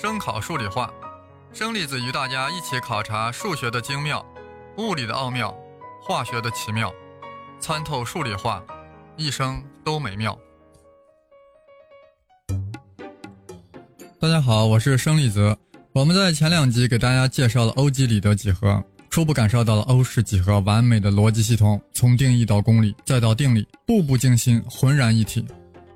[0.00, 0.90] 声考数理化，
[1.52, 4.24] 生粒子与大家一起考察数学的精妙、
[4.78, 5.54] 物理的奥妙、
[6.02, 6.90] 化学的奇妙，
[7.60, 8.64] 参透数理化，
[9.18, 10.34] 一生都美妙。
[14.18, 15.54] 大家好，我是生粒子。
[15.92, 25.46] 我们在前两集给大家介绍了欧几里得几何，初步感受到了欧式几何完美的逻辑系统，从定义到公理再到定理，步步惊心，浑然一体。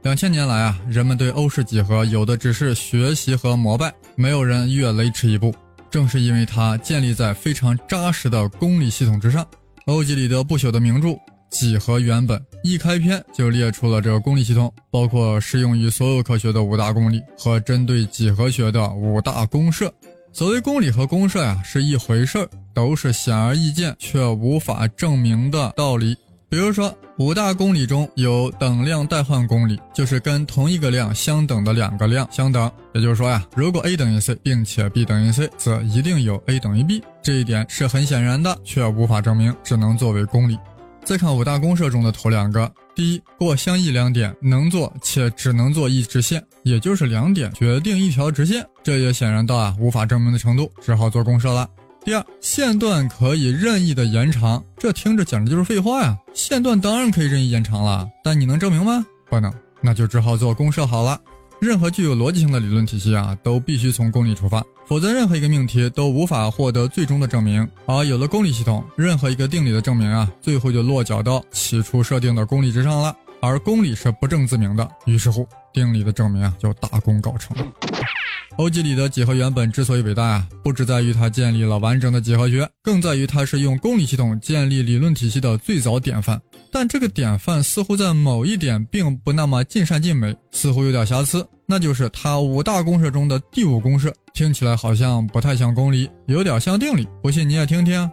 [0.03, 5.55] 两千年来啊，人们对欧式几何有的只是学习和膜拜，没有人越雷池一步。
[5.91, 9.47] 正是因为它建立在非常扎实的公理系统之上，
[9.87, 11.09] 欧几里得不朽的名著
[11.51, 19.93] 《几何原本》一开篇就列出了这个公理系统，包括适用于所有科学的五大公理和针对几何学的五大公设。
[20.33, 26.17] 所谓公理和公设呀，是一回事儿，都是显而易见却无法证明的道理。
[26.55, 32.71] 比如说，五大公理中有等量代换公理，就是跟同一个量相等的两个量相等。
[32.95, 37.03] 也就是说呀，如果 a 等于 c，并且 b 等于 c，则一定有 a 等于 b。
[37.21, 40.57] 这一点是很显然的，却无法证明，只能作为公理。
[41.05, 51.69] 再看五大公设中的头两个，第一，过相异两点能做且只能做一直线，也就是两点决定一条直线，这也显然到啊无法证明的程度，只好做公设了。
[52.05, 56.15] 第二，线段可以任意的延长，这听着简直就是废话呀！
[56.35, 59.07] 线段当然可以任意延长了，但你能证明吗？
[59.31, 61.19] 不能，那就只好做公设好了。
[61.61, 67.67] 任何具有逻辑性的理论体系啊，都必须从公理出发，否则任何一个命题都无法获得最终的证明。
[67.87, 73.17] 而有了公理系统，任何一个定理的证明啊，最后就落脚到起初设定的公理之上了。
[73.41, 77.57] 而公理是不证自明的，于是乎，定理的证明啊，就大功告成。
[78.57, 86.41] 欧几里得几何原本之所以伟大啊，不只在于它建立了完整的几何学，更在于它是用公理系统建立理论体系的最早典范。
[86.71, 97.09] 但这个典范似乎在某一点并不那么尽善尽美，似乎有点瑕疵，那就是它五大公式中的第五公式，听起来好像不太像公理，有点像定理。
[97.23, 98.09] 不信你也听听：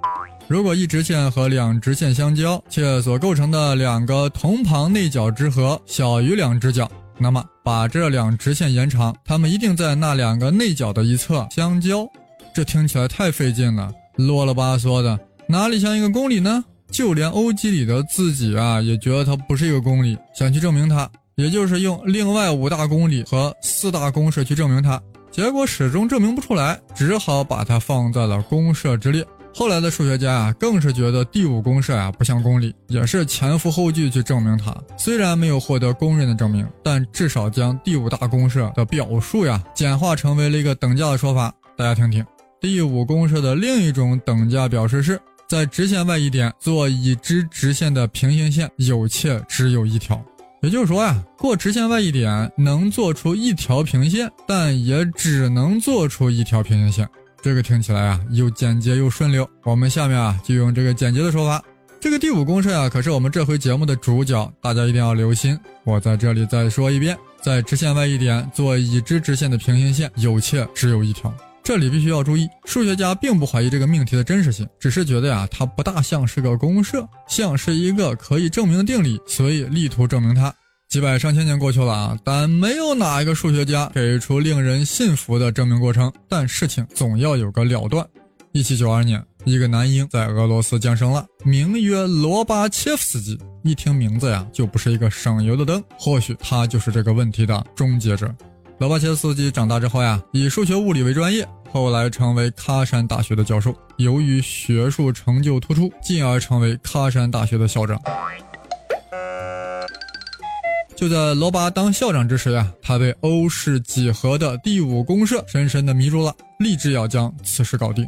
[0.47, 6.89] 如果一直线和两直线相交，且所构成的两个同旁内角之和小于两直角。
[7.21, 12.07] 那么，把这两直线延长，它们一定在那两个内角的一侧相交。
[12.53, 16.63] 这听起来太费劲了，啰里吧嗦的，哪里像一个公理呢？
[16.89, 24.99] 就连欧几里得自己啊，也觉得它不是一个公理，想去证明它，也就是用另外五大公理和四大公式去证明它，
[25.31, 29.23] 结果始终证明不出来，只好把它放在了公设之列。
[29.53, 34.75] 后来的数学家啊，更是觉得第五公式啊不像公理，也是前赴后继去证明它。
[34.97, 41.53] 虽然没有获得公认的证明，但至少将第五大公式的表述呀简化成为了一个等价的说法。
[41.77, 42.25] 大家听听，
[42.59, 45.19] 第五公式的另一种等价表示是
[45.49, 50.23] 在直线外一点做已知直线的平行线有且只有一条。
[50.61, 57.09] 也就是说呀，过直线外一点能做出一条平行线，但也只能做出一条平行线。
[57.41, 59.49] 这个听起来啊，又简洁又顺溜。
[59.63, 61.63] 我们下面啊，就用这个简洁的说法。
[61.99, 65.57] 这个第五公式啊，可是我们这回节目的主角，大家一定要留心。
[65.83, 71.33] 我在这里再说一遍，在直线外一点做已知直线的平行线，有且只有一条。
[71.63, 80.53] 这里必须要注意，数学家并不怀疑这个命题的真实性，只是觉得呀，它不大像是个公式，像是一个可以证明的定理，所以力图证明它。
[80.91, 86.11] 几百上千年过去了啊，但没有哪一个数学家给出令人信服的证明过程。
[86.27, 88.05] 但事情总要有个了断。
[88.51, 93.39] 一七九二年，一个男婴在俄罗斯降生了，名曰罗巴切夫斯基。
[93.63, 95.81] 一听名字呀，就不是一个省油的灯。
[95.97, 98.29] 或许他就是这个问题的终结者。
[98.77, 103.73] 罗巴切夫斯基长大之后呀，以数学物理为专业，后来成为喀山大学的教授。
[103.95, 107.97] 由于学术成就突出，进而成为喀山大学的校长。
[110.95, 118.07] 就在罗巴当校长之时呀，他被欧式几何的第五公社深深的迷住了，立志要将此事搞定。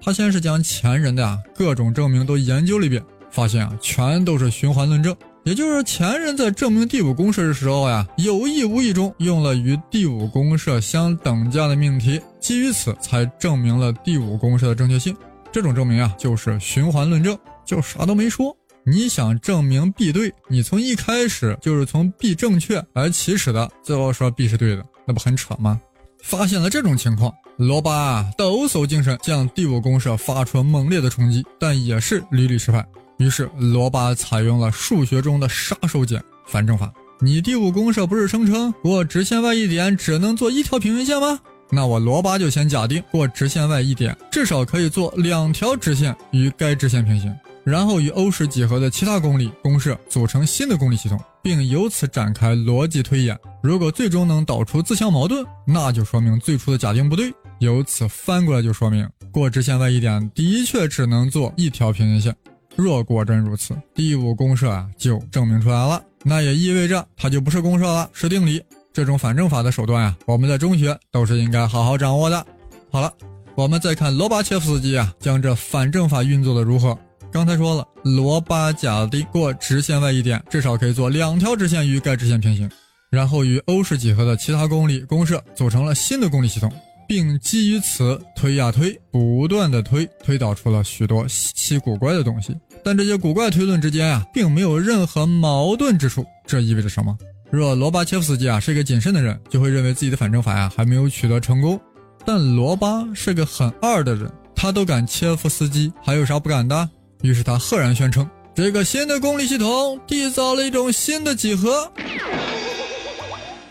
[0.00, 5.14] 他先是将前人的呀各种证明都研究了一遍，发现啊全都是循环论证，
[5.44, 15.14] 也就是前人在证明第五公社的时候呀，有意无意中用了与第五公社相等价的命题，基于此才证明了第五公社的正确性。
[15.52, 18.56] 这种证明啊就是循环论证，就啥都没说。
[18.84, 25.80] 你想证明 B 对，你从一开始就是从 B 正确来起始的，最后说 B 是对的，那不很扯吗？
[26.22, 32.84] 发现了这种情况，罗巴抖擞精神，向第五公社发出猛烈的冲击，但也是屡屡失败。
[33.18, 36.92] 于是罗巴采用了数学中的杀手锏——反证法。
[37.20, 41.38] 你第五公社不是声称过直线外一点只能做一条平行线吗？
[41.70, 47.32] 那我罗巴就先假定过直线外一点至少可以做两条直线与该直线平行。
[47.64, 57.32] 然后与欧式几何的其他公理公式组成新的公理系统，并由此展开逻辑推演，如果最终能导出自相矛盾，那就说明最初的假定不对。
[57.60, 62.34] 由此翻过来就说明过直线外一点的确只能做一条平行线。
[62.74, 68.60] 若果真如此，第五公设啊就证明出来了，那也意味着它就不是公设了，是定理。
[68.92, 72.44] 这种反证法的手段呀，我们在中学都是应该好好掌握的。
[72.90, 73.12] 好了，
[73.54, 76.98] 我们再看罗巴切夫斯基啊，将这反证法运作的如何？
[77.32, 82.70] 刚才说了，罗巴假定过直线外一点至少可以做两条直线与该直线平行。
[83.10, 86.70] 然后与欧式几何的其他公理公设组成了新的公理系统，
[87.08, 92.54] 并基于此推呀推，不断的推，推导出了许多稀奇古怪的东西。
[92.84, 96.22] 但这些古怪推论之间啊，并没有任何矛盾之处。
[96.46, 97.16] 这意味着什么？
[97.50, 101.80] 若罗巴切夫斯基啊是一个谨慎的人，就会认为自己的反证法呀还没有取得成功。
[102.26, 106.88] 但罗巴是个很二的人，他都敢切夫斯基，还有啥不敢的？
[107.22, 111.90] 于是他赫然宣称，这个新的公理系统缔造了一种新的几何。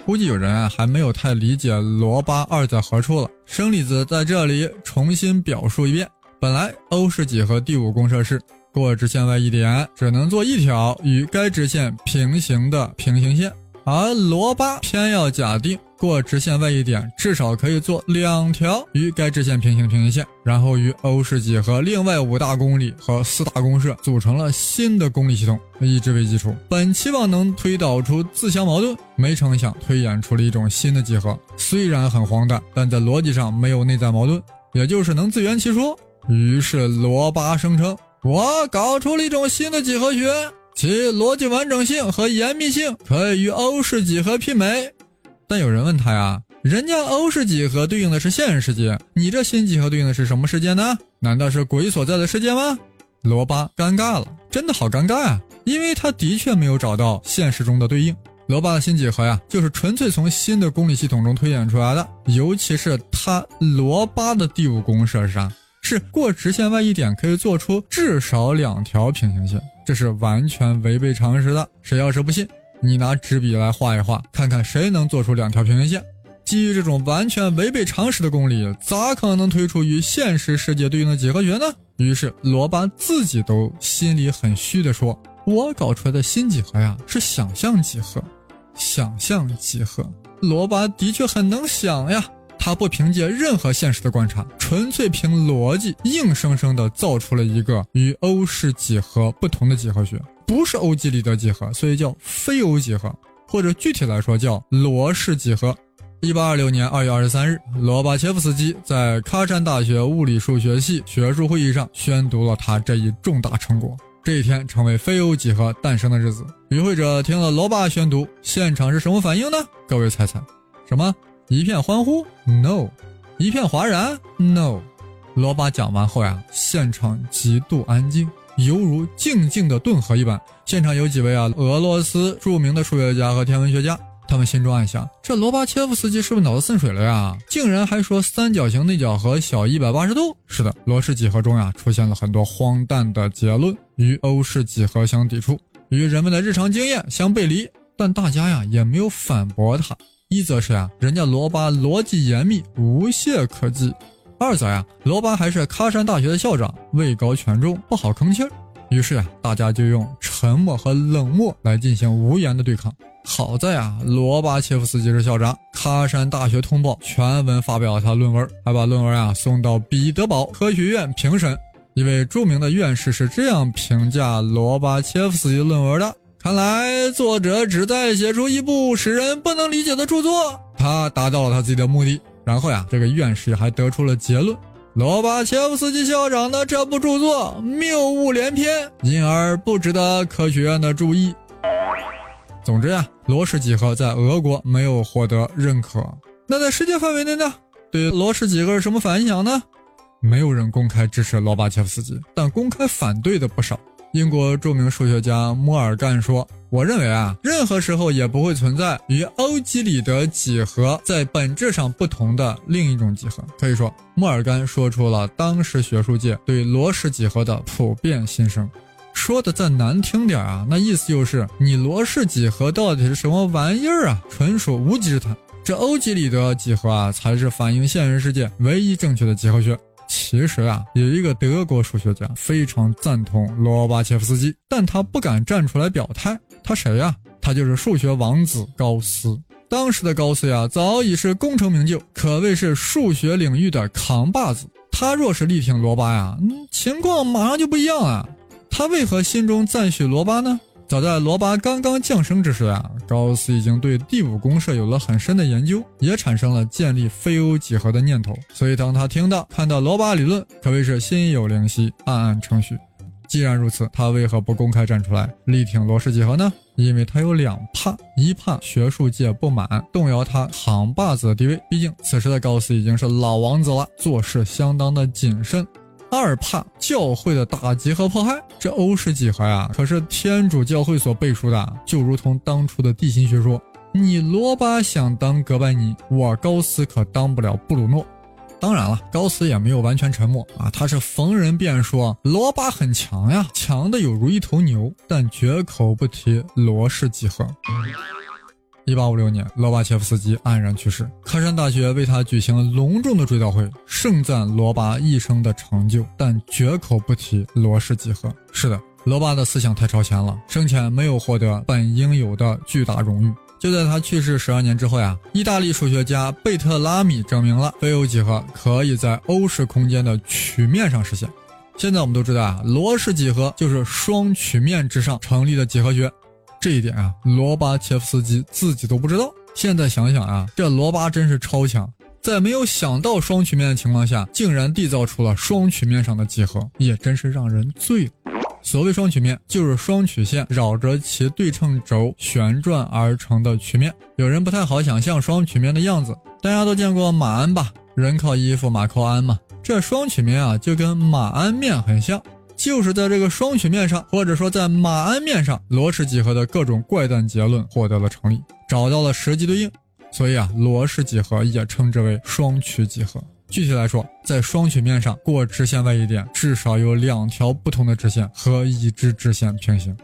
[0.06, 3.30] 估计有人啊还没有太理解罗巴二在何处了。
[3.46, 6.08] 生粒子在这里重新表述一遍：
[6.40, 8.42] 本来欧式几何第五公设是
[8.74, 13.52] 过直线外一点只能做一条与该直线平行的平行线，
[13.84, 15.78] 而罗巴偏要假定。
[15.98, 34.42] 过直线外一点，至少可以做两条与该直线平行的平行线，然后与欧式几何另外五大公理和四大公设组成了新的公理系统，以之为基础，本期望能推导出自相矛盾，没成想推演出了一种新的几何，虽然很荒诞，但在逻辑上没有内在矛盾，
[34.74, 35.96] 也就是能自圆其说。
[36.28, 37.96] 于是罗巴声称
[38.26, 40.34] ：“我搞出了一种新的几何学，
[40.76, 44.92] 其逻辑完整性和严密性可以与欧式几何媲美。”
[45.48, 50.98] 但有人问他呀，人家欧式几何对应的是现实世界，你这新几何对应的是什么世界呢？
[51.20, 52.80] 难道是鬼所在的世界吗？
[53.22, 58.16] 罗巴尴尬了，真的好尴尬啊，因为他的确没有找到现实中的对应。
[58.48, 65.52] 罗巴的新几何呀，就是纯粹从新的公理系统中推演出来的，尤其是他罗巴的第五公设是啥？
[65.82, 71.68] 是过直线外一点可以做出至少两条平行线，这是完全违背常识的。
[71.82, 72.48] 谁要是不信？
[72.80, 76.02] 你拿纸笔来画一画，看看谁能做出两条平行线。
[76.46, 81.66] 基于这种完全违背常识的公理，咋可能推出与现实世界对应的几何学呢？
[81.98, 88.24] 于是罗巴自己都心里很虚的说：“我搞出来的新几何呀，是想象几何。
[88.74, 90.10] 想象几何，
[90.42, 92.24] 罗巴的确很能想呀。
[92.64, 103.12] 他不凭借任何现实的观察，纯粹凭逻辑，硬生生的造出了一个与欧式几何不同的几何学。”不是欧几里得几何，所以叫非欧几何，
[103.48, 105.76] 或者具体来说叫罗氏几何。
[106.20, 113.98] 一八二六年二月二十三日，罗巴切夫斯基在喀山大学物理数学系学术会议上宣读了他这一重大成果。
[114.24, 116.46] 这一天成为非欧几何诞生的日子。
[116.70, 119.58] 与会者听了罗巴宣读，现场是什么反应呢？
[119.88, 120.40] 各位猜猜，
[120.88, 121.12] 什么？
[121.52, 122.88] 一片欢呼？No。
[123.38, 124.80] 一片哗然？No。
[125.36, 128.26] 罗巴讲完后呀，现场极度安静。
[128.56, 130.40] 犹如静静的顿河一般。
[130.66, 134.00] 现场有几位啊，俄罗斯著名的数学家和天文学家，
[134.30, 137.38] 他们心中暗想：这罗巴切夫斯基是不是脑子渗水了呀？
[137.50, 140.34] 竟然还说三角形内角和小一百八十度。
[140.48, 145.60] 是的，罗氏几何中呀出现了很多荒诞的结论，与欧式几何相抵触，
[145.90, 147.68] 与人们的日常经验相背离。
[147.98, 149.94] 但大家呀也没有反驳他。
[150.34, 153.94] 一则是呀，人家罗巴逻辑严密，无懈可击。
[154.40, 158.50] 二则呀，罗巴还是喀山大学的校长，位高权重，不好吭气儿。
[158.90, 162.90] 于是啊，大家就用沉默和冷漠来进行无言的对抗。
[163.26, 171.58] 好在啊，罗巴切夫斯基是校长，喀山大学通报全文发表了他论文，还把论文啊送到彼得堡科学院评审。
[171.94, 182.20] 一位著名的院士是这样评价罗巴切夫斯基论文的：看来作者旨在写出一部使人不能理解的著作，他达到了他自己的目的。
[182.44, 184.58] 然后呀，这个院士还得出了结论：
[184.96, 191.32] 罗巴切夫斯基校长的这部著作谬误连篇，因而不值得科学院的注意。
[192.64, 196.04] 总之呀，罗氏几何在俄国没有获得认可。
[196.48, 197.54] 那在世界范围内呢？
[197.92, 199.62] 对罗氏几何是什么反响呢？
[200.20, 203.80] 没有人公开支持罗巴切夫斯基，但公开反对的不少。
[204.14, 206.48] 英国著名数学家摩尔干说。
[206.70, 213.44] 我认为啊，任何时候也不会存在与欧几里得几何在本质上不同的另一种几何。
[213.60, 218.70] 可以说，莫尔干说出了当时学术界对罗氏几何的普遍心声。
[219.14, 224.24] 说的再难听点啊，那意思就是你罗氏几何到底是什么玩意儿啊？
[224.30, 225.36] 纯属无稽之谈。
[225.66, 229.78] 这欧几里得几何啊，才是反映现实世界唯一正确的几何学。
[230.14, 236.38] 其实啊，有一个德国数学家非常赞同罗巴切夫斯基，但他不敢站出来表态。
[236.66, 237.16] 他谁呀？
[237.40, 239.40] 他就是数学王子高斯。
[239.70, 244.68] 当时的高斯呀，早已是功成名就，可谓是数学领域的扛把子。
[244.92, 246.38] 他若是力挺罗巴呀，
[246.72, 248.28] 情况马上就不一样啊。
[248.70, 250.60] 他为何心中赞许罗巴呢？
[250.92, 258.36] 早在罗巴刚刚降生之时啊，高斯已经对第五公社有了很深的研究，也产生了建立非欧几何的念头。
[258.54, 262.78] 所以当他听到看到罗巴理论，可谓是心有灵犀，暗暗称许。
[263.30, 266.52] 既然如此，他为何不公开站出来力挺罗氏几何呢？
[266.76, 275.66] 因为他有两怕：一怕学术界不满，动摇他扛把子的地位，毕竟此时的高斯已经是老王子了，做事相当的谨慎。
[276.12, 283.60] 二怕教会的打击和迫害，这欧式几何呀，可是天主教会所背书的，就如同当初的地心学说。
[283.94, 288.06] 你罗巴想当哥白尼，我高斯可当不了布鲁诺。
[288.58, 297.46] 当然了，高斯也没有完全沉默啊，他是逢人便说罗巴很强呀，强的有如一头牛，但绝口不提罗氏几何。
[298.92, 301.10] 一八五六年，罗巴切夫斯基黯然去世。
[301.24, 308.30] 喀山大学为他举行了隆重的追悼会，盛赞罗巴一生的成就，但绝口不提罗氏几何。
[308.52, 313.34] 是的，罗巴的思想太超前了，生前没有获得本应有的巨大荣誉。
[313.62, 321.30] 就在他去世十二年之后呀，意大利数学家贝特拉米证明了非欧几何可以在欧式空间的曲面上实现。
[321.78, 326.12] 现在我们都知道啊，罗氏几何就是双曲面之上成立的几何学。
[326.62, 329.30] 这一点啊，罗巴切夫斯基自己都不知道。
[329.56, 331.92] 现在想想啊，这罗巴真是超强，
[332.22, 338.12] 在没有想到双曲面的情况下，竟然缔造出了双曲面上的几何，也真是让人醉了。
[338.62, 343.92] 所谓双曲面，就是双曲线绕着其对称轴旋转而成的曲面。
[344.18, 347.74] 有人不太好想象双曲面的样子，大家都见过马鞍吧？
[347.96, 349.40] 人靠衣服，马靠鞍嘛。
[349.64, 352.22] 这双曲面啊，就跟马鞍面很像。
[352.64, 358.40] 就是在这个双曲面上，或者说在马鞍面上，罗氏几何的各种怪诞结论获得了成立，
[358.70, 359.72] 找到了实际对应，
[360.12, 363.20] 所以啊，罗氏几何也称之为双曲几何。
[363.50, 369.98] 具体来说，在双曲面上过直线外一点，至少有两条不同的直线和已知直线平行。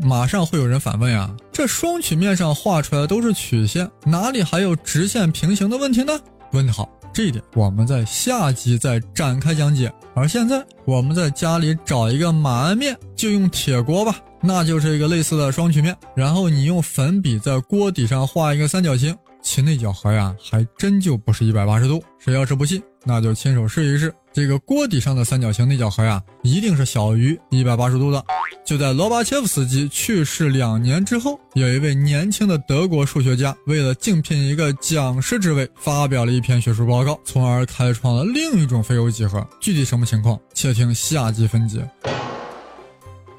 [0.00, 6.12] 马上会有人反问啊，这双曲面上画出来的都是曲线，哪里还有直线平行的问题呢？
[6.52, 6.88] 问得好。
[7.14, 9.90] 这一点我们在下集再展开讲解。
[10.16, 15.96] 而现在我们在家里找一个马鞍面，就用铁锅吧，那就是一个类似的双曲面。
[16.16, 22.02] 然后你用粉笔在锅底上画一个三角形，其内角和呀还真就不是一百八十度。
[22.18, 22.82] 谁要是不信？
[23.04, 28.20] 那就亲手试一试，这个锅底上的三角形内角和呀，一定是小于一百八十度的。
[28.66, 39.46] 就在罗巴切夫斯基去世两年之后，有一位年轻的德国数学家，为了竞聘一个讲师职位，发表了一篇学术报告，从而开创了另一种非欧几何。
[39.60, 41.88] 具体什么情况，且听下集分解。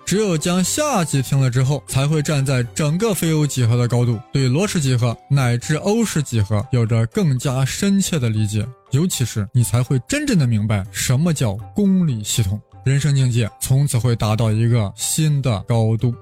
[0.05, 8.65] 只有将下集听了之后，才会站在整个非欧几何的高度，对罗氏几何乃至欧式几何有着更加深切的理解。
[8.91, 16.13] 尤其是你才会真正的明白什么叫公理系统，人生境界从此会达到一个新的高度。